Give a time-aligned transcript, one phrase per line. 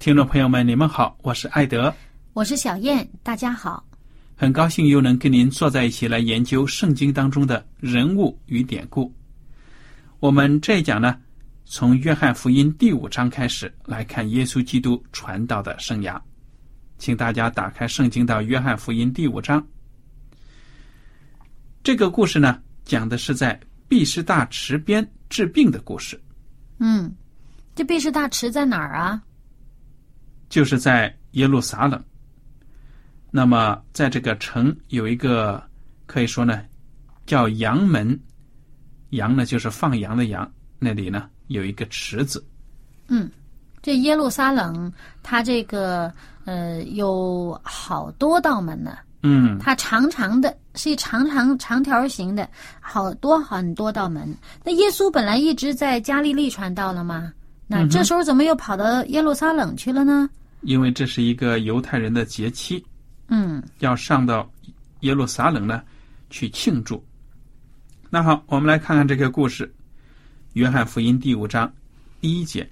[0.00, 1.94] 听众朋友们，你们好，我是艾德，
[2.32, 3.86] 我是小燕，大家好，
[4.34, 9.14] 很高兴又能跟您坐在一起来研究圣经当中的人物与典故。
[10.18, 11.18] 我们这一讲呢，
[11.66, 16.18] 从约翰福音第五章开始来看耶稣基督传道的生涯，
[16.96, 19.62] 请大家打开圣经到约翰福音第五章。
[21.84, 26.18] 这个故事呢，讲的是在毕士大池边治病的故事。
[26.78, 27.14] 嗯，
[27.74, 29.22] 这毕士大池在哪儿啊？
[30.50, 31.98] 就是在耶路撒冷。
[33.30, 35.62] 那么，在这个城有一个
[36.04, 36.60] 可以说呢，
[37.24, 38.20] 叫羊门。
[39.10, 40.48] 羊呢，就是放羊的羊。
[40.78, 42.44] 那里呢，有一个池子。
[43.08, 43.30] 嗯，
[43.82, 46.12] 这耶路撒冷，它这个
[46.44, 48.98] 呃有好多道门呢。
[49.22, 52.48] 嗯，它长长的，是一长长长条形的，
[52.80, 54.34] 好多很多道门。
[54.64, 57.32] 那耶稣本来一直在加利利传道了吗？
[57.72, 60.28] 那这时候怎么又跑到耶路撒冷去了呢？
[60.62, 62.84] 因为这是一个犹太人的节期。
[63.28, 64.50] 嗯，要上到
[65.00, 65.80] 耶路撒冷呢，
[66.30, 67.00] 去庆祝。
[68.10, 69.64] 那好，我们来看看这个故事，
[70.54, 71.72] 《约翰福音》第五章
[72.20, 72.68] 第一节。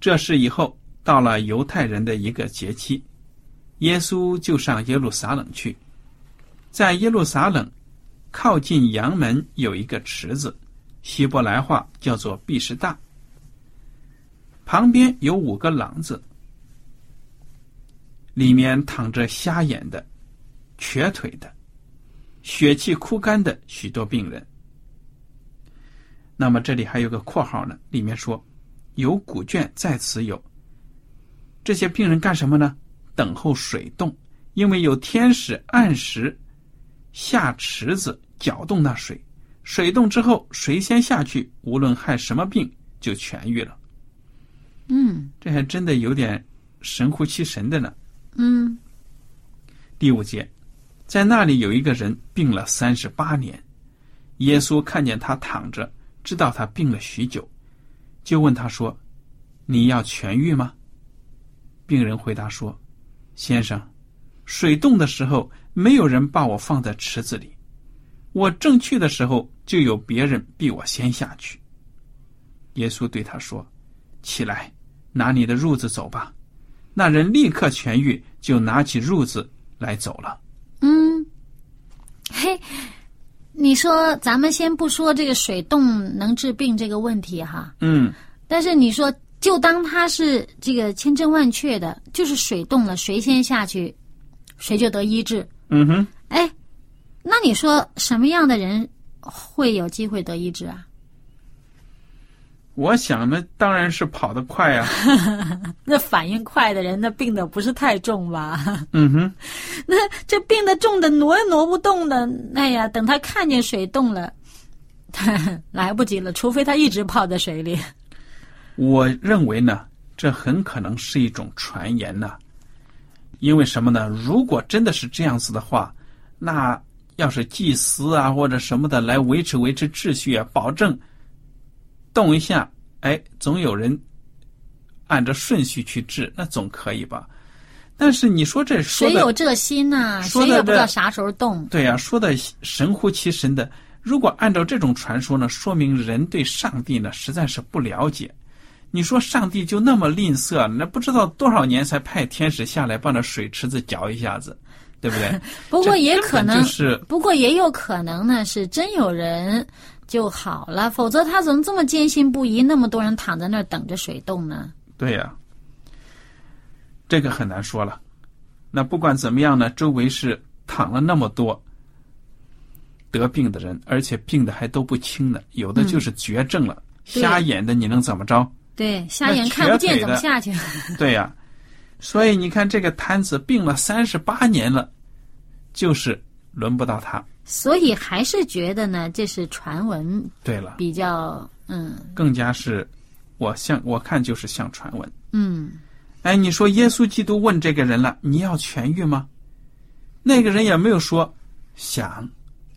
[0.00, 0.74] 这事以后，
[1.04, 3.04] 到了犹太人的一个节期，
[3.80, 5.76] 耶稣就上耶路撒冷去。
[6.70, 7.70] 在耶路撒冷
[8.30, 10.56] 靠近阳门有一个池子，
[11.02, 12.98] 希伯来话叫做毕士大。
[14.68, 16.22] 旁边有五个廊子，
[18.34, 20.06] 里面躺着瞎眼的、
[20.76, 21.50] 瘸腿的。
[22.42, 24.46] 血气枯干的许多病人。
[26.36, 28.44] 那么这里还有个括号呢，里面说
[28.96, 30.38] 有古卷在此有。
[31.64, 32.76] 这些病人干什么呢？
[33.14, 34.14] 等候水冻，
[34.52, 36.38] 因为有天使按时
[37.14, 39.18] 下池子搅动那水，
[39.62, 42.70] 水冻之后，谁先下去，无论害什么病
[43.00, 43.74] 就痊愈了。
[44.88, 46.44] 嗯，这还真的有点
[46.80, 47.94] 神乎其神的呢。
[48.36, 48.76] 嗯，
[49.98, 50.48] 第五节。
[51.06, 53.58] 在那里有一个人病了三十八年，
[54.38, 55.90] 耶稣看见他躺着，
[56.22, 57.48] 知道他病了许久，
[58.22, 58.94] 就问他说
[59.64, 60.74] ：“你要痊愈吗？”
[61.86, 62.78] 病人回答说
[63.36, 63.80] ：“先生，
[64.44, 67.56] 水冻的时候没有人把我放在池子里，
[68.32, 71.58] 我正去的时候就有别人比我先下去。”
[72.76, 73.66] 耶稣对他说
[74.22, 74.70] ：“起来，
[75.18, 76.32] 拿你的褥子走吧。”
[76.94, 79.48] 那人立刻痊愈，就拿起褥子
[79.78, 80.38] 来走了。
[80.80, 81.24] 嗯
[82.30, 82.58] 嘿，
[83.52, 88.12] 你说咱们先不说这个水冻能治病这个问题哈，嗯，
[88.46, 93.94] 但是你说就当它是这个千真万确的，就是水冻了，谁先下去，
[94.56, 95.46] 谁就得医治。
[95.70, 96.50] 嗯哼，哎，
[97.22, 98.88] 那你说什么样的人
[99.20, 100.84] 会有机会得医治啊？
[102.78, 104.86] 我想，那当然是跑得快啊。
[105.82, 108.60] 那反应快的人，那病的不是太重吧？
[108.94, 109.34] 嗯哼。
[109.84, 109.96] 那
[110.28, 114.32] 这病的重的挪也挪不动的，哎呀，等他看见水动了，
[115.72, 116.32] 来不及了。
[116.32, 117.76] 除非他一直泡在水里。
[118.76, 119.84] 我认为呢，
[120.16, 122.32] 这很可能是一种传言呢。
[123.40, 124.08] 因为什么呢？
[124.24, 125.92] 如果真的是这样子的话，
[126.38, 126.80] 那
[127.16, 130.96] 要是祭司啊或者什么的来维持维持秩序啊，保证
[132.18, 132.68] 动一下，
[132.98, 133.96] 哎，总有人
[135.06, 137.28] 按照顺序去治，那总可以吧？
[137.96, 140.20] 但是你说这说谁有这心呢？
[140.24, 141.64] 谁也不知道啥时候动。
[141.66, 143.70] 对呀、说的神乎其神的。
[144.02, 148.28] 如果按照这种传说呢，说明人对上帝呢实在是不了解。
[148.90, 154.58] 你说上帝就那么吝啬，那不知道多少年才派天使下来把那水池子搅一下子，
[155.00, 155.40] 对不对？
[155.70, 159.64] 不过也可能，就是不过也有可能呢，是真有人
[160.08, 162.62] 就好了，否则他怎么这么坚信不疑？
[162.62, 164.72] 那么多人躺在那儿等着水冻呢？
[164.96, 165.32] 对呀、
[167.08, 168.00] 这个很难说了。
[168.70, 171.62] 那不管怎么样呢，周围是躺了那么多
[173.10, 176.82] 得病的人，而且病的还都不轻呢，有的就是绝症了，
[177.12, 178.50] 对瞎眼的你能怎么着？
[178.74, 180.52] 对，瞎眼看不见怎么下去？
[180.98, 181.30] 对呀、
[182.00, 184.90] 所以你看这个摊子病了三十八年了，
[185.72, 186.18] 就是
[186.52, 187.22] 轮不到他。
[187.50, 191.98] 所以还是觉得呢，这是传闻对了，比较嗯。
[192.14, 192.86] 更加是
[193.38, 195.12] 我像我看就是像传闻。
[195.32, 195.72] 嗯。
[196.22, 199.26] 哎，你说耶稣基督问这个人了，你要痊愈吗？
[200.22, 201.34] 那个人也没有说
[201.74, 202.28] 想，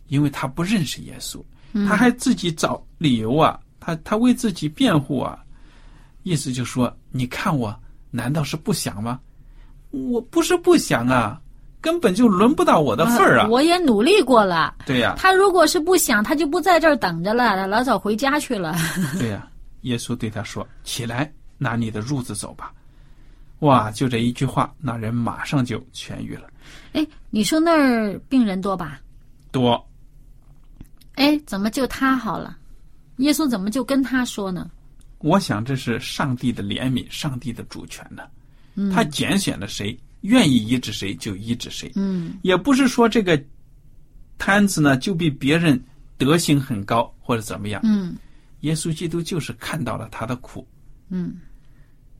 [0.08, 1.86] 因为他不认识耶稣，嗯。
[1.86, 5.38] 他还自己找理由啊，他他为自己辩护啊，
[6.22, 7.78] 意思就说，你看我
[8.10, 9.20] 难道是不想吗？
[9.90, 11.38] 我不是不想啊，
[11.82, 13.46] 根本就轮不到我的份儿啊。
[13.48, 14.74] 我也努力过了。
[14.86, 18.74] 对呀、他如果是不想，他就不在这儿等着了，老早回家去了。
[19.18, 19.46] 对呀、
[19.82, 22.72] 耶稣对他说：“起来，拿你的褥子走吧。”
[23.60, 26.48] 哇，就这一句话，那人马上就痊愈了。
[26.94, 29.00] 哎，你说那儿病人多吧？
[29.50, 29.86] 多
[31.16, 32.56] 哎，怎么就他好了？
[33.18, 34.70] 耶稣怎么就跟他说呢？
[35.18, 38.22] 我想这是上帝的怜悯，上帝的主权呢。
[38.92, 43.40] 他拣选了谁，愿意医治谁就医治谁，嗯也不是说这个
[44.38, 45.80] 摊子呢就比别人
[46.16, 47.80] 德行很高或者怎么样。
[47.84, 48.16] 嗯
[48.60, 50.66] 耶稣基督就是看到了他的苦，
[51.08, 51.34] 嗯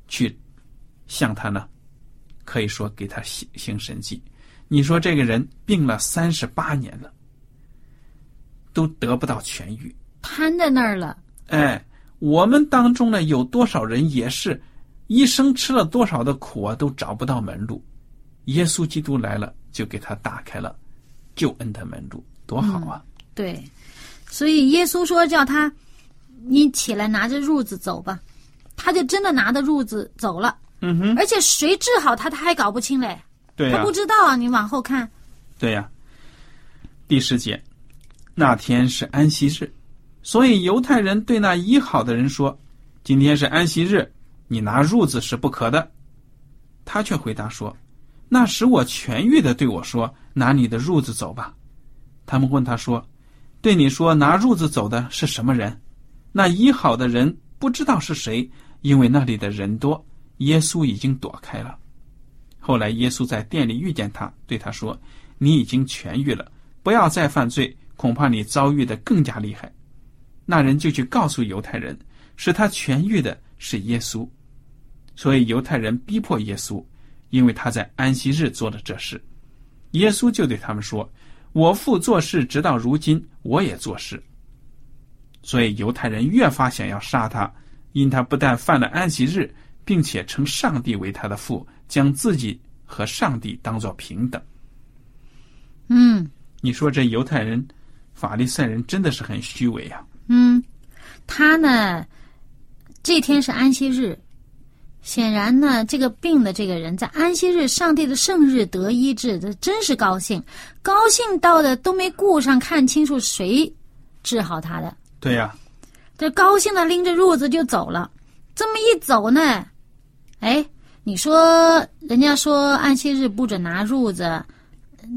[0.09, 0.37] 去
[1.07, 1.69] 向他呢，
[2.45, 4.21] 可以说给他行行神迹。
[4.67, 7.13] 你说这个人病了三十八年了，
[8.73, 9.95] 都得不到痊愈。
[10.23, 11.17] 瘫在那儿了。
[11.47, 11.85] 哎，
[12.19, 14.61] 我们当中呢，有多少人也是
[15.07, 17.85] 一生吃了多少的苦啊，都找不到门路。
[18.47, 20.75] 耶稣基督来了，就给他打开了
[21.37, 23.03] 救恩的门路，多好啊！
[23.35, 23.63] 对，
[24.29, 25.73] 所以耶稣说叫他，
[26.45, 28.19] 你起来拿着褥子走吧，
[28.77, 30.57] 他就真的拿着褥子走了。
[30.81, 33.17] 嗯哼，而且谁治好他，他还搞不清嘞，
[33.55, 34.35] 对呀、他不知道啊。
[34.35, 35.09] 你往后看，
[35.59, 35.89] 对呀、
[37.07, 37.63] 第十节，
[38.35, 39.73] 那天是安息日，
[40.25, 42.59] 所以犹太人对那医好的人说
[43.05, 44.13] ：“今天是安息日，
[44.49, 45.89] 你拿褥子是不可的。”
[46.85, 47.75] 他却回答说
[48.35, 51.55] ：“那使我痊愈的对我说，拿你的褥子走吧。”
[52.25, 53.07] 他们问他说
[53.61, 55.79] ：“对你说拿褥子走的是什么人？”
[56.33, 58.51] 那医好的人不知道是谁，
[58.81, 60.03] 因为那里的人多，
[60.39, 61.79] 耶稣已经躲开了。
[62.59, 64.99] 后来耶稣在店里遇见他，对他说
[65.37, 66.51] ：“你已经痊愈了，
[66.83, 69.71] 不要再犯罪，恐怕你遭遇的更加厉害。”
[70.47, 71.99] 那人就去告诉犹太人，
[72.37, 74.27] 使他痊愈的是耶稣。
[75.17, 76.83] 所以犹太人逼迫耶稣，
[77.33, 79.19] 因为他在安息日做了这事。
[79.93, 81.11] 耶稣就对他们说
[81.53, 84.23] ：“我父做事直到如今，我也做事。”
[85.43, 87.51] 所以犹太人越发想要杀他，
[87.93, 89.53] 因他不但犯了安息日，
[89.85, 94.41] 并且称上帝为他的父，将自己和上帝当作平等。
[95.89, 97.67] 嗯你说这犹太人、
[98.15, 100.07] 法利赛人真的是很虚伪啊！
[100.29, 100.63] 嗯，
[101.27, 102.07] 他呢，
[103.03, 104.17] 这天是安息日，
[105.03, 110.43] 显然呢，这个病的这个人在安息日，上帝的圣日得医治，这真是高兴，
[110.81, 113.71] 高兴到的都没顾上看清楚谁
[114.23, 114.97] 治好他的。
[115.19, 115.53] 对呀、
[116.17, 118.11] 这高兴的拎着褥子就走了。
[118.55, 119.67] 这么一走呢，
[120.39, 120.65] 哎，
[121.03, 124.41] 你说人家说安息日不准拿褥子，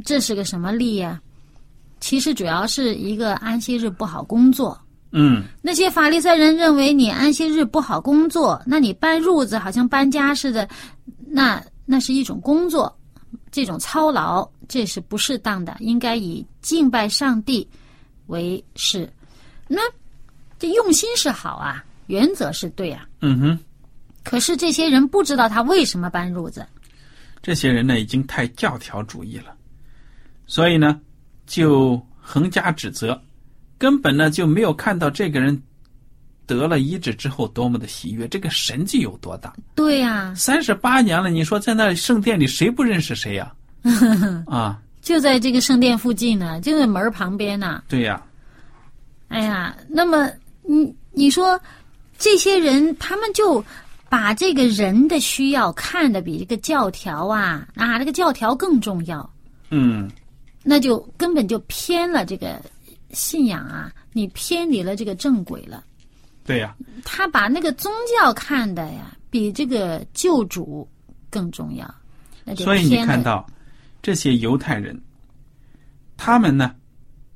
[0.04, 1.22] 这是个什么例呀、
[2.00, 4.80] 其实主要是一个安息日不好工作。
[5.18, 10.68] 嗯，那些法利赛人认为你安息日不好工作，那你搬褥子好像搬家似的，
[11.26, 12.94] 那那是一种工作，
[13.50, 17.66] 这种操劳这是不适当的，应该以敬拜上帝
[18.28, 19.10] 为是。
[19.70, 19.82] 那
[20.60, 23.08] 这用心是好啊，原则是对啊。
[23.22, 23.60] 嗯哼，
[24.22, 26.68] 可是这些人不知道他为什么搬褥子。
[27.42, 29.56] 这些人呢已经太教条主义了，
[30.46, 31.00] 所以呢
[31.48, 33.18] 就横加指责，
[33.78, 35.62] 根本呢就没有看到这个人
[36.46, 39.54] 得了医治之后多么的喜悦，这个神迹有多大。
[39.74, 43.54] 对呀、三十八年了，你说在那圣殿里谁不认识谁呀、
[44.46, 44.80] 啊？
[45.02, 47.84] 就在这个圣殿附近呢，就在门儿旁边呢。
[47.88, 48.22] 对呀，
[49.28, 50.30] 哎呀，那么
[50.64, 51.60] 你你说
[52.18, 53.64] 这些人，他们就
[54.10, 59.30] 把这个人的需要看得比这个教条啊啊，这个教条更重要，
[59.70, 60.10] 嗯，
[60.64, 62.60] 那就根本就偏了这个
[63.16, 65.84] 信仰啊，你偏离了这个正轨了。
[66.44, 70.88] 对呀，他把那个宗教看的呀，比这个救主
[71.32, 71.92] 更重要。
[72.58, 73.44] 所以你看到
[74.04, 75.02] 这些犹太人，
[76.16, 76.76] 他们呢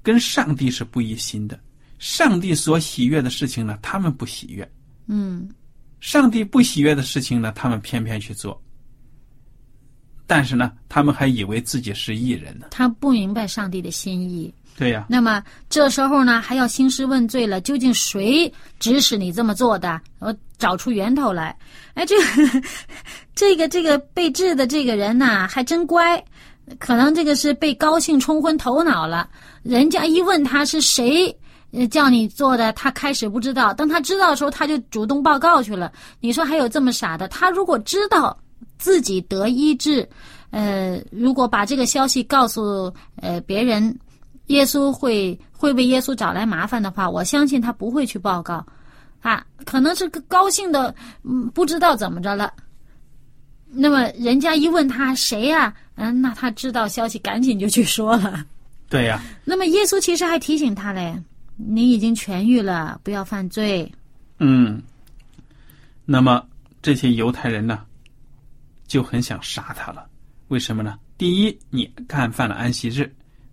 [0.03, 1.59] 跟上帝是不一心的，
[1.97, 4.63] 上帝所喜悦的事情呢，他们不喜悦；
[5.07, 5.49] 嗯
[5.99, 8.61] 上帝不喜悦的事情呢，他们偏偏去做。
[10.27, 12.67] 但是呢，他们还以为自己是艺人呢。
[12.69, 14.53] 他不明白上帝的心意。
[14.77, 18.49] 对呀，那么这时候呢，还要兴师问罪了，究竟谁
[18.79, 19.99] 指使你这么做的？
[20.19, 21.53] 我找出源头来。
[21.95, 22.23] 哎，这个
[23.35, 26.23] 这个这个被治的这个人呐，还真乖，
[26.79, 29.29] 可能这个是被高兴冲昏头脑了。
[29.63, 31.35] 人家一问他是谁
[31.71, 35.91] 呃叫你做的，他开始不知道，当他知道的时候，他就主动报告去了。
[36.21, 37.27] 你说还有这么傻的？
[37.27, 38.37] 他如果知道
[38.77, 40.07] 自己得医治，
[40.51, 43.93] 呃，如果把这个消息告诉呃别人。
[44.49, 48.65] 耶稣会会为耶稣找来麻烦的话，我相信他不会去报告，
[49.21, 52.53] 啊，可能是高兴的，嗯，不知道怎么着了。
[53.71, 58.45] 那么人家一问他谁呀、嗯，那他知道消息，赶紧就去说了。
[58.89, 61.15] 对呀，那么耶稣其实还提醒他嘞，
[61.55, 63.91] 你已经痊愈了，不要犯罪。
[64.39, 64.81] 嗯。
[66.05, 66.43] 那么
[66.81, 67.81] 这些犹太人呢，
[68.87, 70.07] 就很想杀他了。
[70.47, 70.97] 为什么呢？
[71.19, 73.03] 第一，你干犯了安息日；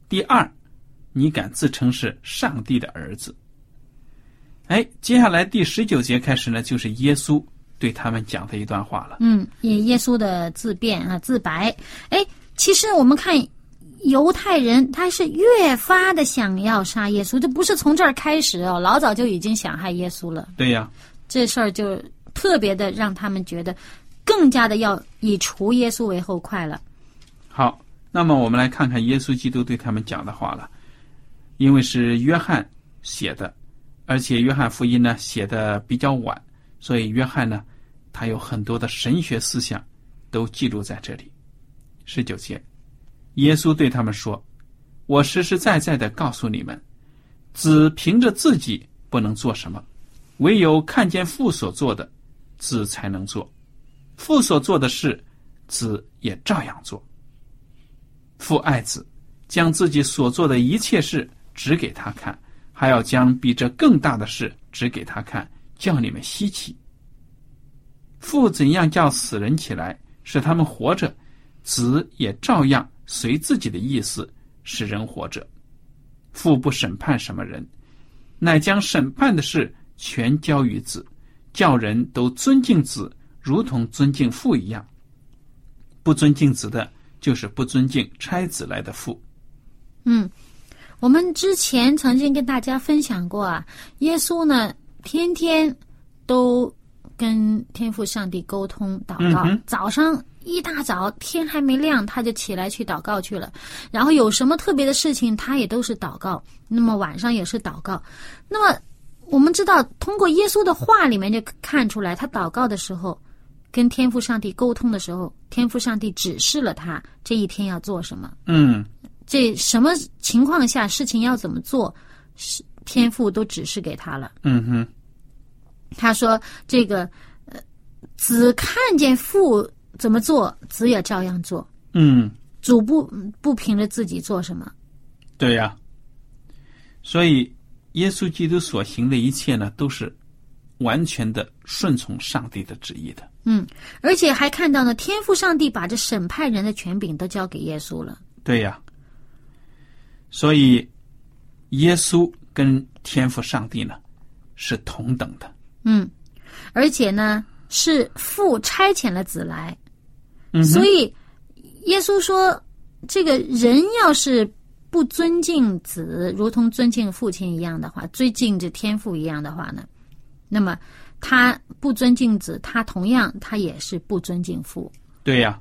[0.09, 0.51] 第二，
[1.19, 3.35] 你敢自称是上帝的儿子。
[4.67, 7.43] 哎，接下来第十九节开始呢，就是耶稣
[7.79, 9.17] 对他们讲的一段话了。
[9.21, 11.75] 嗯，也耶稣的自辩啊自白。
[12.11, 12.23] 哎，
[12.59, 13.35] 其实我们看
[14.03, 20.47] 犹太人，他是越发的想要杀耶稣，这不是从这儿开始哦，老早就已经想害耶稣了。
[20.55, 20.87] 对呀，
[21.29, 21.99] 这事儿就
[22.35, 23.75] 特别的让他们觉得
[24.23, 26.79] 更加的要以除耶稣为后快了。
[27.49, 27.81] 好，
[28.13, 30.69] 那么我们来看看耶稣基督对他们讲的话了。
[31.59, 32.69] 因为是约翰
[33.03, 33.55] 写的，
[34.05, 36.41] 而且约翰福音呢写的比较晚，
[36.81, 37.65] 所以约翰呢
[38.13, 39.83] 他有很多的神学思想
[40.31, 41.31] 都记录在这里。
[42.05, 42.63] 十九节，
[43.35, 44.45] 耶稣对他们说
[45.07, 46.81] ：“我实实在在的告诉你们，
[47.55, 49.83] 子凭着自己不能做什么，
[50.39, 52.11] 唯有看见父所做的，
[52.59, 53.51] 子才能做。
[54.17, 55.23] 父所做的事，
[55.69, 57.05] 子也照样做。
[58.39, 59.07] 父爱子，
[59.49, 62.39] 将自己所做的一切事。”指给他看，
[62.73, 66.77] 还要将比这更大的事指给他看，叫你们稀奇。
[68.21, 71.13] 父怎样叫死人起来，使他们活着，
[71.63, 74.31] 子也照样随自己的意思
[74.63, 75.45] 使人活着。
[76.33, 77.67] 父不审判什么人，
[78.39, 81.05] 乃将审判的事全交于子，
[81.55, 83.11] 叫人都尊敬子，
[83.41, 84.87] 如同尊敬父一样。
[86.03, 89.19] 不尊敬子的，就是不尊敬差子来的父。
[90.05, 90.31] 嗯。
[91.01, 93.65] 我们之前曾经跟大家分享过啊，
[93.99, 94.73] 耶稣呢
[95.05, 95.75] 天天
[96.27, 96.73] 都
[97.17, 99.43] 跟天父上帝沟通祷告。
[99.45, 103.53] 嗯、早上一大早天还没亮，他就起来去祷告去了。
[103.91, 106.43] 然后有什么特别的事情，他也都是祷告。
[106.69, 108.03] 那么晚上也是祷告。
[108.49, 108.79] 那么
[109.27, 113.21] 我们知道，通过耶稣的话里面就看出来，他祷告的时候，
[113.71, 118.33] 跟天父上帝沟通的时候，天父上帝指示了他这一天要做什么。
[118.47, 118.85] 嗯。
[119.27, 119.91] 这什么
[120.21, 121.93] 情况下事情要怎么做，
[122.37, 124.31] 是天父都指示给他了。
[124.45, 124.87] 嗯哼，
[125.97, 127.01] 他说这个
[127.47, 127.61] 呃，
[128.17, 129.69] 子看见父
[129.99, 131.69] 怎么做，子也照样做。
[131.93, 132.31] 嗯，
[132.63, 133.03] 主不
[133.41, 134.71] 不凭着自己做什么。
[135.37, 135.77] 对呀，
[137.03, 137.53] 所以
[137.93, 140.15] 耶稣基督所行的一切呢，都是
[140.79, 143.29] 完全的顺从上帝的旨意的。
[143.45, 143.67] 嗯，
[144.03, 148.21] 而且还看到呢，天赋上帝把这审判人的权柄都交给耶稣了。
[148.45, 148.81] 对呀。
[150.31, 150.87] 所以，
[151.71, 153.95] 耶稣跟天父上帝呢
[154.55, 155.51] 是同等的。
[155.85, 156.09] 嗯，
[156.73, 159.77] 而且呢是父差遣了子来，
[160.53, 161.13] 嗯、所以
[161.85, 162.61] 耶稣说，
[163.09, 164.51] 这个人要是
[164.91, 169.87] 不尊敬子，如同尊敬父亲一样的话，尊敬这天父一样的话呢，
[170.49, 170.77] 那么
[171.21, 174.91] 他不尊敬子，他同样他也是不尊敬父。
[175.23, 175.59] 对呀，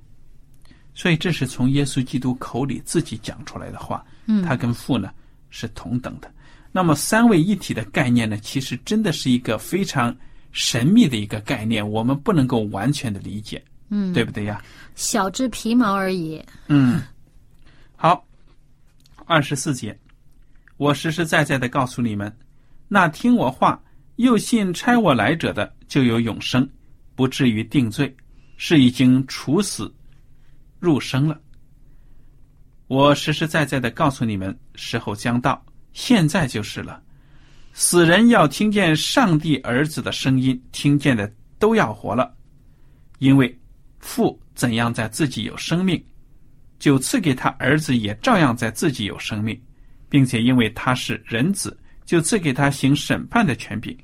[0.94, 4.04] 所以这是从耶稣基督口里自己讲出来的话。
[4.28, 5.12] 嗯，他跟父呢
[5.50, 6.32] 是同等的。
[6.72, 10.16] 那么三位一体的概念呢，其实真的是一个非常
[10.52, 14.62] 神秘的一个概念，我们不能够完全的理解，嗯，对不对呀？
[14.96, 16.44] 小至皮毛而已。
[16.68, 17.02] 嗯，
[17.96, 18.26] 好，
[19.26, 19.98] 二十四节，
[20.78, 22.36] 我实实在在的告诉你们，
[22.88, 23.82] 那听我话
[24.18, 26.68] 又信差我来者的，就有永生，
[27.16, 28.14] 不至于定罪，
[28.58, 29.94] 是已经处死
[30.80, 31.40] 入生了。
[32.88, 35.64] 我实实在在的告诉你们，时候将到，
[35.94, 37.02] 现在就是了。
[37.74, 42.34] 死人要听见上帝儿子的声音，听见的都要活了，
[43.20, 43.60] 因为
[44.00, 46.04] 父怎样在自己有生命。
[46.78, 49.60] 就赐给他儿子，也照样在自己有生命，
[50.10, 51.76] 并且因为他是人子，
[52.06, 53.98] 就赐给他行审判的权柄。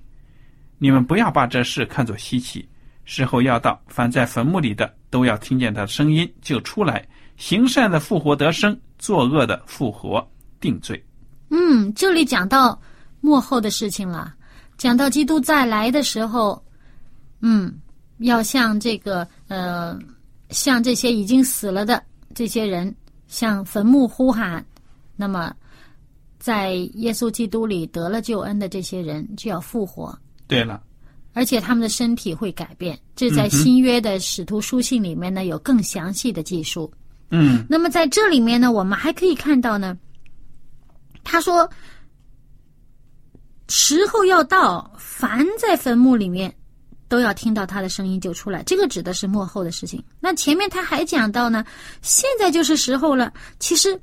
[0.78, 2.68] 你们不要把这事看作稀奇，
[3.04, 7.06] 时候要到，凡在坟墓里的都要听见他的声音，就出来。
[7.42, 10.26] 行善的复活得生，作恶的复活
[10.60, 11.04] 定罪。
[11.50, 12.80] 嗯，这里讲到
[13.20, 14.32] 幕后的事情了，
[14.78, 16.64] 讲到基督再来的时候，
[17.42, 17.74] 嗯，
[18.20, 19.98] 要向这个呃，
[20.52, 22.02] 向这些已经死了的。
[22.36, 22.96] 这些人
[23.28, 24.64] 向坟墓呼喊，
[25.16, 25.52] 那么
[26.38, 30.16] 在耶稣基督里得了救恩的这些人就要复活。
[30.46, 30.80] 对了，
[31.34, 32.98] 而且他们的身体会改变。
[33.16, 36.94] 这在新约的使徒书信里面呢有更详细的记述。
[37.32, 39.98] 嗯，那么在这里面呢，我们还可以看到呢，
[41.24, 41.70] 他说
[43.68, 46.54] 时候要到，凡在坟墓里面。
[47.12, 50.02] 都要听到他的声音就出来，这个指的是幕后的事情。
[50.22, 51.66] 那前面他还讲到呢，
[52.02, 53.34] 现在就是时候了。
[53.60, 54.00] 其实，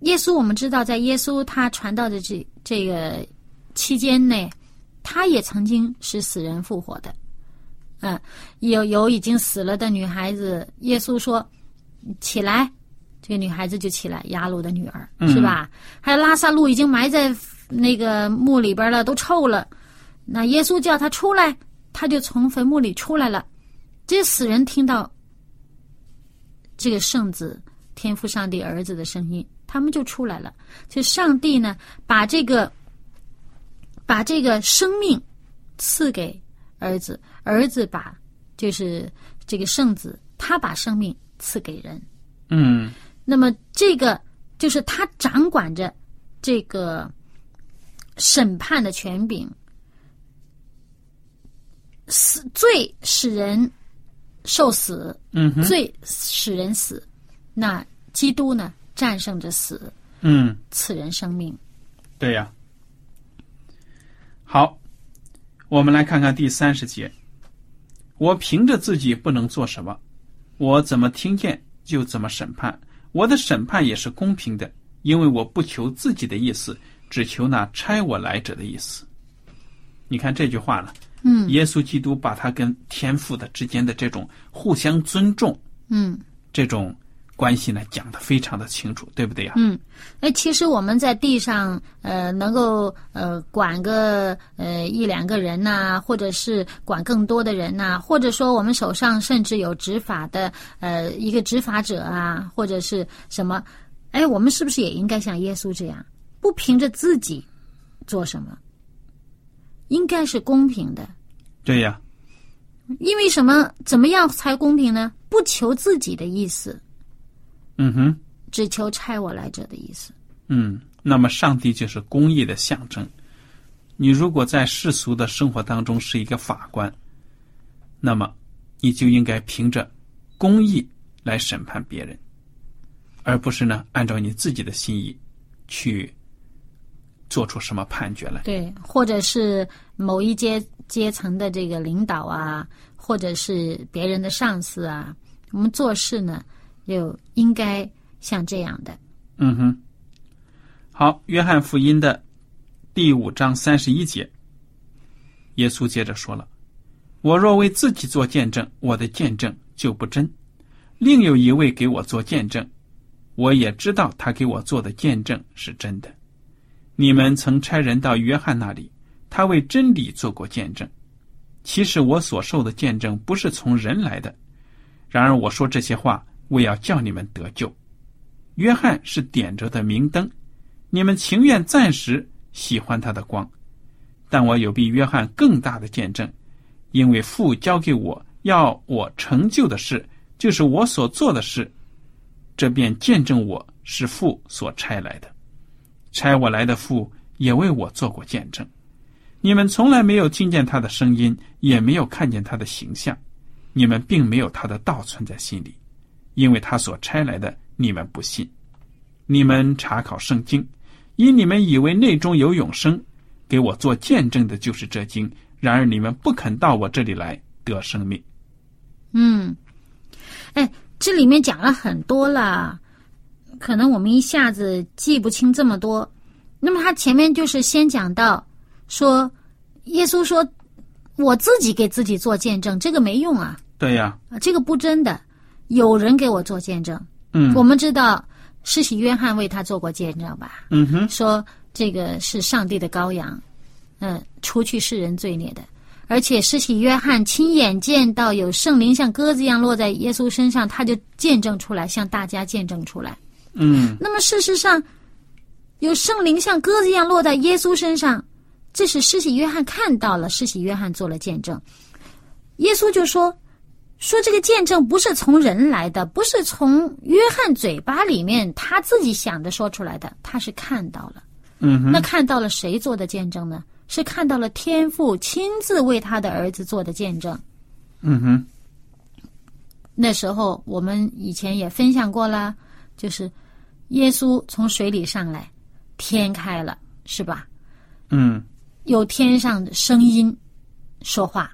[0.00, 3.26] 耶稣我们知道，在耶稣他传道的这这个
[3.74, 4.50] 期间内，
[5.02, 7.14] 他也曾经使死人复活的。
[8.00, 8.20] 嗯，
[8.58, 11.48] 有有已经死了的女孩子，耶稣说
[12.20, 12.70] 起来，
[13.20, 15.68] 这个女孩子就起来，雅鲁的女儿是吧？
[16.00, 17.34] 还有拉萨路已经埋在
[17.68, 19.66] 那个墓里边了，都臭了。
[20.24, 21.56] 那耶稣叫他出来。
[21.94, 23.44] 他就从坟墓里出来了，
[24.06, 25.12] 这死人听到
[26.78, 27.60] 这个圣子
[27.94, 30.54] 天父上帝儿子的声音，他们就出来了。
[30.88, 32.72] 就上帝呢，把这个
[34.06, 35.20] 把这个生命
[35.76, 36.42] 赐给
[36.78, 38.16] 儿子，儿子把
[38.56, 39.06] 就是
[39.46, 42.00] 这个圣子，他把生命赐给人。
[42.48, 42.92] 嗯，
[43.24, 44.18] 那么这个
[44.58, 45.92] 就是他掌管着
[46.40, 47.10] 这个
[48.16, 49.50] 审判的权柄。
[52.06, 53.70] 死罪使人
[54.44, 57.06] 受死，嗯，罪使人死。
[57.54, 58.72] 那基督呢？
[58.94, 61.56] 战胜着死，嗯，赐人生命。
[62.18, 62.52] 对呀。
[64.44, 64.78] 好，
[65.68, 67.10] 我们来看看第三十节。
[68.18, 69.98] 我凭着自己不能做什么，
[70.58, 72.78] 我怎么听见就怎么审判。
[73.12, 74.70] 我的审判也是公平的，
[75.02, 76.76] 因为我不求自己的意思，
[77.10, 79.06] 只求那差我来者的意思。
[80.08, 80.92] 你看这句话了。
[81.24, 85.56] 嗯，耶稣基督把他跟天父的之间的这种互相尊重，
[85.88, 86.18] 嗯，
[86.52, 86.92] 这种
[87.36, 89.54] 关系呢讲的非常的清楚，对不对呀？
[89.56, 89.78] 嗯，
[90.20, 103.62] 哎，其实我们在地上，呃，能够呃管个呃一两个人呐，或者是管更多的人呐，或者说我们手上甚至有执法的呃一个执法者啊，或者是什么，
[104.12, 106.04] 哎，我们是不是也应该像耶稣这样，
[106.40, 107.44] 不凭着自己
[108.06, 108.56] 做什么？
[109.88, 111.08] 应该是公平的，
[111.64, 111.98] 对呀。
[112.98, 113.70] 因为什么？
[113.86, 115.12] 怎么样才公平呢？
[115.30, 116.78] 不求自己的意思，
[117.76, 118.16] 嗯哼，
[118.50, 120.12] 只求差我来者的意思。
[120.48, 123.08] 嗯，那么上帝就是公义的象征。
[123.96, 126.92] 你如果在世俗的生活当中是一个法官，
[128.00, 128.32] 那么
[128.80, 129.90] 你就应该凭着
[130.38, 130.86] 公义
[131.22, 132.18] 来审判别人，
[133.22, 135.16] 而不是呢按照你自己的心意
[135.68, 136.12] 去。
[137.30, 138.42] 做出什么判决来？
[138.42, 145.16] 对，或者是某一阶阶层的这个领导啊，或者是别人的上司啊，
[145.50, 146.44] 我们做事呢，
[146.86, 147.88] 就应该
[148.20, 148.98] 像这样的。
[149.38, 149.82] 嗯哼。
[150.90, 152.22] 好，约翰福音的
[152.92, 154.30] 第五章三十一节，
[155.54, 156.46] 耶稣接着说了
[157.22, 160.26] ：“我若为自己做见证，我的见证就不真；
[160.98, 162.68] 另有一位给我做见证，
[163.34, 166.14] 我也知道他给我做的见证是真的。”
[166.94, 168.92] 你们曾差人到约翰那里，
[169.30, 170.86] 他为真理做过见证。
[171.64, 174.32] 其实我所受的见证不是从人来的，
[175.08, 177.74] 然而我说这些话，为要叫你们得救。
[178.56, 180.30] 约翰是点着的明灯，
[180.90, 183.50] 你们情愿暂时喜欢他的光，
[184.28, 186.30] 但我有比约翰更大的见证，
[186.90, 191.70] 因为父交给我要我成就的事，就是我所做的事，
[192.56, 195.34] 这便见证我是父所差来的。
[196.12, 198.68] 差我来的父也为我做过见证，
[199.40, 203.16] 你们从来没有听见他的声音，也没有看见他的形象，
[203.72, 205.74] 你们并没有他的道存在心里，
[206.34, 208.48] 因为他所差来的你们不信。
[209.26, 210.66] 你们查考圣经，
[211.16, 213.00] 因你们以为内中有永生，
[213.48, 215.30] 给我做见证的就是这经。
[215.60, 218.20] 然而你们不肯到我这里来得生命。
[219.12, 219.54] 嗯，
[220.54, 222.78] 哎，这里面讲了很多了，
[223.60, 226.10] 可能我们一下子记不清这么多。
[226.58, 228.44] 那么他前面就是先讲到
[228.88, 229.30] 说，
[229.84, 230.46] 耶稣说
[231.16, 233.56] 我自己给自己做见证，这个没用啊。
[233.78, 235.20] 对呀，啊，这个不真的，
[235.72, 237.00] 有人给我做见证。
[237.32, 238.22] 嗯，我们知道
[238.62, 240.64] 施洗约翰为他做过见证吧？
[240.70, 243.40] 嗯哼，说这个是上帝的羔羊，
[244.00, 245.62] 嗯，除去世人罪孽的。
[246.08, 253.16] 而且施洗约翰亲眼见到有圣灵像鸽子一样落在耶稣身上，他就见证出来，向大家见证出来。
[253.54, 254.82] 嗯，那么事实上，
[255.78, 258.22] 有圣灵像鸽子一样落在耶稣身上，
[258.74, 261.58] 这是施洗约翰看到了，施洗约翰做了见证。
[262.58, 263.34] 耶稣就说
[264.02, 271.22] ：“说这个见证不是从人来的，不是从约翰嘴巴里面他自己想着说出来的，他是看到了。
[271.60, 273.62] 嗯哼，那看到了谁做的见证呢？
[273.86, 277.40] 是看到了天父亲自为他的儿子做的见证。
[278.00, 278.46] 嗯哼，
[279.94, 282.52] 那时候我们以前也分享过啦，
[282.96, 283.30] 就是
[283.90, 285.48] 耶稣从水里上来，
[285.96, 287.46] 天开了，是吧？
[288.10, 288.42] 嗯
[288.82, 290.36] 有天上的声音
[291.02, 291.52] 说话，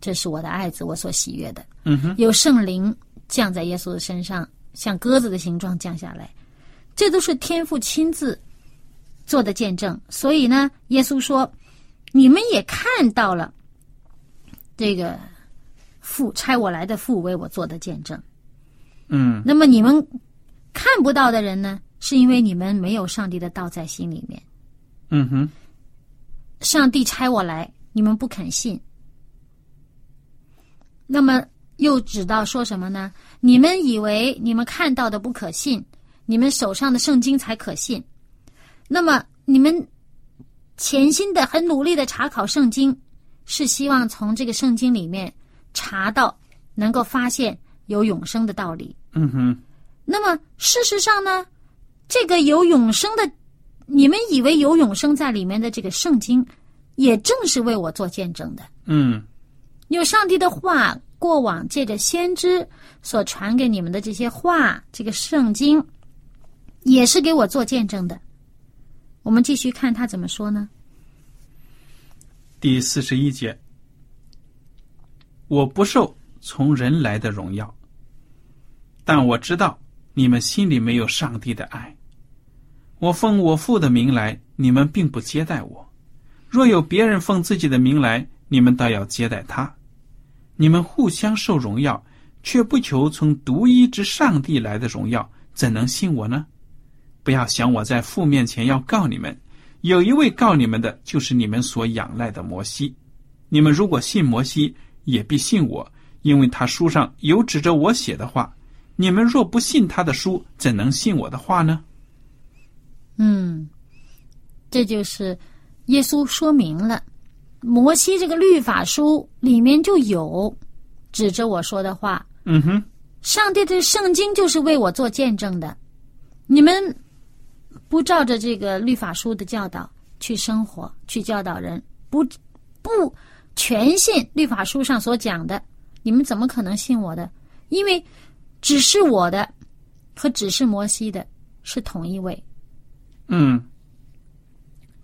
[0.00, 1.64] 这是我的爱子，我所喜悦的。
[1.84, 2.94] 嗯哼，有圣灵
[3.28, 6.30] 降在耶稣的身上，像鸽子的形状降下来，
[6.96, 8.40] 这都是天父亲自
[9.26, 9.98] 做的见证。
[10.08, 11.50] 所以呢，耶稣说
[12.12, 13.52] ：“你们也看到了
[14.76, 15.18] 这个
[16.00, 18.20] 父差我来的父为我做的见证。
[19.08, 19.94] 嗯那么你们
[20.72, 24.42] 看不到的人呢，是因为你们没有上帝的道在心里面。
[25.10, 25.48] 嗯哼，
[26.60, 28.80] 上帝差我来，你们不肯信。
[31.06, 31.44] 那么
[31.76, 33.12] 又指到说什么呢？
[33.40, 35.84] 你们以为你们看到的不可信，
[36.26, 38.02] 你们手上的圣经才可信。
[38.88, 39.86] 那么你们
[40.76, 42.96] 潜心的、很努力的查考圣经，
[43.44, 45.32] 是希望从这个圣经里面
[45.72, 46.36] 查到
[46.74, 48.94] 能够发现有永生的道理。
[49.12, 49.56] 嗯哼，
[50.04, 51.46] 那么事实上呢，
[52.08, 53.30] 这个有永生的，
[53.86, 56.44] 你们以为有永生在里面的这个圣经，
[56.96, 58.62] 也正是为我做见证的。
[58.86, 59.22] 嗯
[59.88, 62.68] 有上帝的话，过往借着先知
[63.00, 65.82] 所传给你们的这些话，这个圣经，
[66.82, 68.20] 也是给我做见证的。
[69.22, 70.68] 我们继续看他怎么说呢？
[72.60, 73.58] 第四十一节，
[75.48, 77.74] 我不受从人来的荣耀，
[79.02, 79.78] 但我知道
[80.12, 81.96] 你们心里没有上帝的爱。
[82.98, 85.90] 我奉我父的名来，你们并不接待我；
[86.50, 89.74] 若有别人奉自己的名来，你们倒要接待他。
[90.56, 92.02] 你们互相受荣耀，
[92.42, 96.46] 却不求从独一之上帝来的荣耀，怎能信我呢？
[97.22, 99.34] 不要想我在父面前要告你们，
[99.80, 102.94] 有一位告你们的，就是你们所仰赖的摩西。
[103.48, 105.90] 你们如果信摩西，也必信我，
[106.22, 108.54] 因为他书上有指着我写的话。
[108.96, 111.82] 你们若不信他的书，怎能信我的话呢？
[113.16, 113.68] 嗯，
[114.70, 115.36] 这就是
[115.86, 117.02] 耶稣说明了，
[117.64, 120.54] 摩西这个律法书里面就有
[121.12, 122.24] 指着我说的话。
[122.44, 122.84] 嗯哼，
[123.22, 125.74] 上帝的圣经就是为我做见证的，
[126.46, 126.94] 你们
[127.88, 132.22] 不照着这个律法书的教导去生活，去教导人，不
[132.82, 132.90] 不
[133.56, 135.62] 全信律法书上所讲的，
[136.02, 137.30] 你们怎么可能信我的？
[137.70, 138.04] 因为
[138.60, 139.48] 只是我的
[140.14, 141.26] 和只是摩西的
[141.62, 142.44] 是同一位。
[143.28, 143.64] 嗯。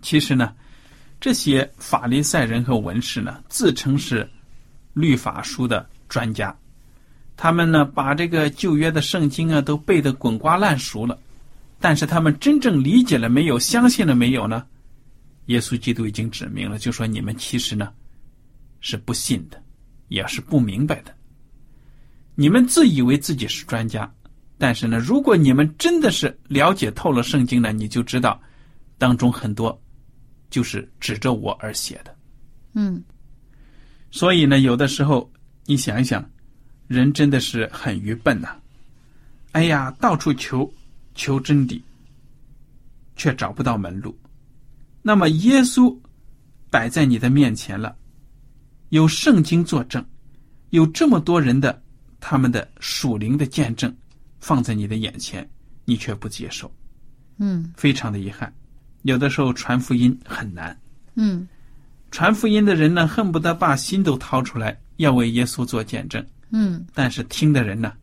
[0.03, 0.53] 其实呢，
[1.21, 4.27] 这些法利赛人和文士呢，自称是
[4.93, 6.53] 律法书的专家，
[7.37, 11.17] 他们呢把这个旧约的圣经啊都背得滚瓜烂熟了，
[11.79, 14.65] 但是他们真正理解了没有，相信了没有呢？
[15.45, 17.93] 耶稣基督已经指明了，就说你们其实呢
[18.79, 19.61] 是不信的，
[20.07, 21.13] 也是不明白的。
[22.33, 24.11] 你们自以为自己是专家，
[24.57, 28.41] 但是呢，如果你们真的是了解透了圣经呢，你就知道
[28.97, 29.79] 当中很多
[30.51, 32.15] 就是指着我而写的。
[32.75, 33.03] 嗯
[34.11, 35.31] 所以呢，有的时候
[35.65, 36.23] 你想一想，
[36.87, 38.55] 人真的是很愚笨呐、
[39.53, 40.71] 哎呀，到处求
[41.15, 41.81] 求真理，
[43.15, 44.15] 却找不到门路。
[45.01, 45.97] 那么耶稣
[46.69, 47.95] 摆在你的面前了，
[48.89, 50.05] 有圣经作证，
[50.71, 51.81] 有这么多人的
[52.19, 53.95] 他们的属灵的见证
[54.39, 55.49] 放在你的眼前，
[55.85, 56.71] 你却不接受，
[57.37, 58.53] 嗯非常的遗憾。
[59.03, 60.77] 有的时候传福音很难，
[61.15, 61.47] 嗯
[62.11, 66.25] 传福音的人呢，恨不得把心都掏出来，要为耶稣做见证。
[66.51, 67.93] 嗯但是听的人呢，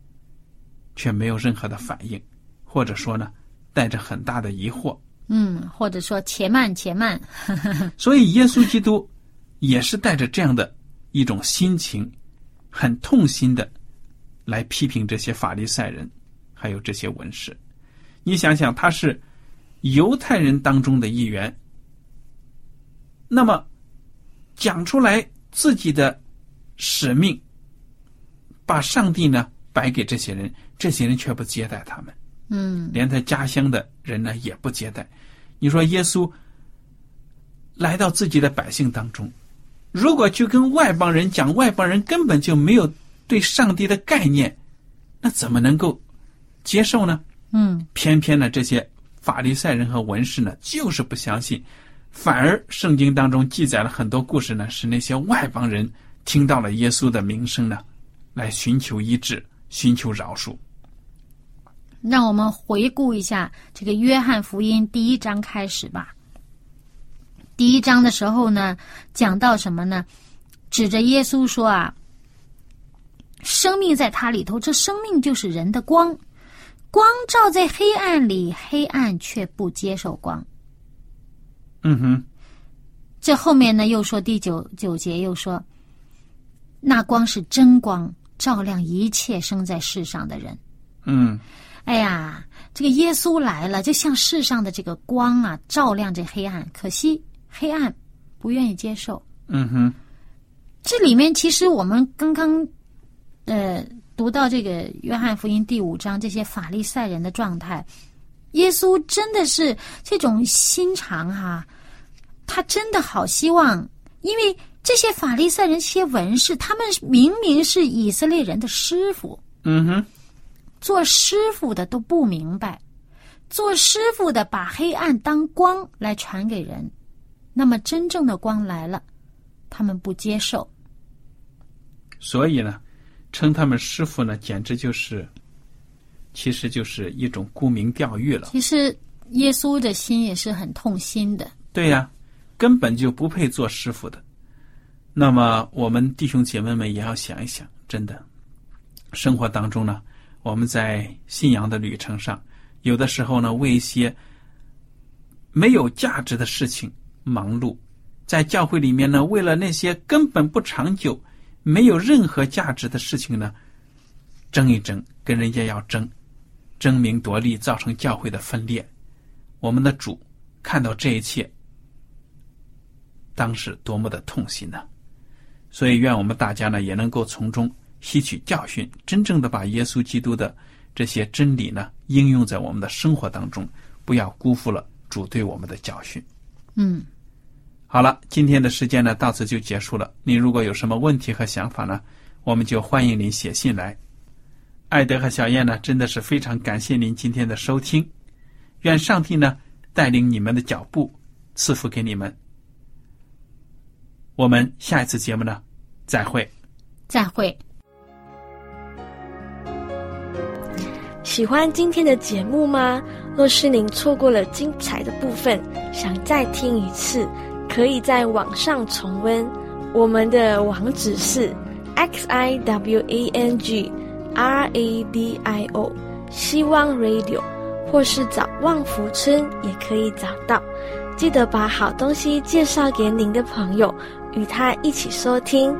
[0.95, 2.19] 却没有任何的反应，
[2.63, 3.31] 或者说呢，
[3.73, 4.97] 带着很大的疑惑。
[5.27, 7.21] 嗯，或者说且慢且慢。
[7.97, 9.07] 所以耶稣基督
[9.59, 10.75] 也是带着这样的
[11.11, 12.11] 一种心情，
[12.71, 13.71] 很痛心的
[14.43, 16.09] 来批评这些法利赛人，
[16.55, 17.55] 还有这些文士。
[18.23, 19.21] 你想想，他是
[19.81, 21.55] 犹太人当中的一员，
[23.27, 23.65] 那么
[24.55, 26.19] 讲出来自己的
[26.75, 27.39] 使命，
[28.65, 32.13] 把上帝呢摆给这些人，这些人却不接待他们。
[32.49, 35.07] 嗯，连他家乡的人呢也不接待。
[35.59, 36.29] 你说耶稣
[37.75, 39.31] 来到自己的百姓当中，
[39.91, 42.91] 如果去跟外邦人讲，外邦人根本就没有
[43.27, 44.57] 对上帝的概念，
[45.21, 46.01] 那怎么能够
[46.63, 47.21] 接受呢？
[47.51, 48.89] 嗯，偏偏呢，这些
[49.29, 51.63] 法利赛人和文士呢，就是不相信，
[52.09, 55.87] 反而圣经当中记载了很多故事呢，是那些外邦人
[56.25, 57.77] 听到了耶稣的名声呢，
[58.33, 60.57] 来寻求医治，寻求饶恕。
[62.01, 66.15] 让我们回顾一下这个《约翰福音》第一章开始吧。
[67.55, 68.75] 第一章的时候呢，
[69.13, 70.03] 讲到什么呢？
[70.71, 71.93] 指着耶稣说啊，
[73.43, 76.17] 生命在他里头，这生命就是人的光，
[76.91, 80.45] 光照在黑暗里，黑暗却不接受光。
[81.83, 82.23] 嗯哼，
[83.21, 85.63] 这后面呢，又说第九九节又说，
[86.79, 90.57] 那光是真光，照亮一切生在世上的人。
[91.05, 91.39] 嗯。
[91.85, 96.67] 哎呀，这个耶稣来了，就像世上的这个光啊，照亮这黑暗。
[96.71, 97.91] 可惜黑暗
[98.37, 99.19] 不愿意接受。
[99.47, 99.93] 嗯哼，
[100.83, 102.67] 这里面其实我们刚刚
[103.45, 103.83] 呃
[104.19, 107.85] 读到这个约翰福音第五章，这些法利赛人的状态，
[108.51, 111.65] 耶稣真的是这种心肠哈，
[112.45, 119.39] 他真的好希望，因为这些法利赛人、这些文士，他们明明是以色列人的师傅。
[119.63, 120.05] 嗯哼。
[120.81, 122.77] 做师傅的都不明白，
[123.49, 126.91] 做师傅的把黑暗当光来传给人，
[127.53, 129.01] 那么真正的光来了，
[129.69, 130.69] 他们不接受。
[132.19, 132.81] 所以呢，
[133.31, 135.27] 称他们师傅呢，简直就是，
[136.33, 138.49] 其实就是一种沽名钓誉了。
[138.51, 138.95] 其实
[139.31, 141.49] 耶稣的心也是很痛心的。
[141.71, 142.09] 对呀，
[142.57, 144.23] 根本就不配做师傅的。
[145.13, 148.23] 那么我们弟兄姐妹们也要想一想，真的，
[149.13, 150.01] 生活当中呢。
[150.41, 152.41] 我们在信仰的旅程上，
[152.83, 154.15] 有的时候呢，为一些
[155.51, 156.89] 没有价值的事情
[157.23, 157.75] 忙碌；
[158.25, 161.21] 在教会里面呢，为了那些根本不长久、
[161.63, 163.53] 没有任何价值的事情呢，
[164.51, 166.09] 争一争，跟人家要争，
[166.79, 168.87] 争名夺利，造成教会的分裂。
[169.59, 170.19] 我们的主
[170.63, 171.49] 看到这一切，
[173.35, 174.83] 当时多么的痛心呢！
[175.69, 177.69] 所以，愿我们大家呢，也能够从中。
[178.01, 180.55] 吸取教训，真正的把耶稣基督的
[180.95, 183.67] 这些真理呢应用在我们的生活当中，
[184.05, 186.23] 不要辜负了主对我们的教训。
[186.75, 187.03] 嗯，
[187.91, 190.13] 好了，今天的时间呢到此就结束了。
[190.21, 191.99] 您如果有什么问题和想法呢，
[192.43, 193.97] 我们就欢迎您写信来。
[194.89, 198.07] 艾德和小燕呢真的是非常感谢您今天的收听，
[198.81, 199.57] 愿上帝呢
[199.91, 201.11] 带领你们的脚步，
[201.55, 202.31] 赐福给你们。
[204.35, 205.59] 我们下一次节目呢
[206.05, 206.47] 再会，
[207.07, 207.57] 再会。
[211.23, 213.01] 喜欢今天的节目吗？
[213.35, 215.59] 若是您错过了精彩的部分，
[215.91, 217.27] 想再听一次，
[217.69, 219.47] 可以在网上重温。
[219.93, 221.53] 我们的网址是
[221.95, 223.91] x i w a n g
[224.35, 225.91] r a d i o，
[226.29, 227.39] 希望 Radio，
[227.91, 230.61] 或是找旺福村也可以找到。
[231.15, 233.93] 记得把好东西介绍给您的朋友，
[234.33, 235.75] 与他一起收听。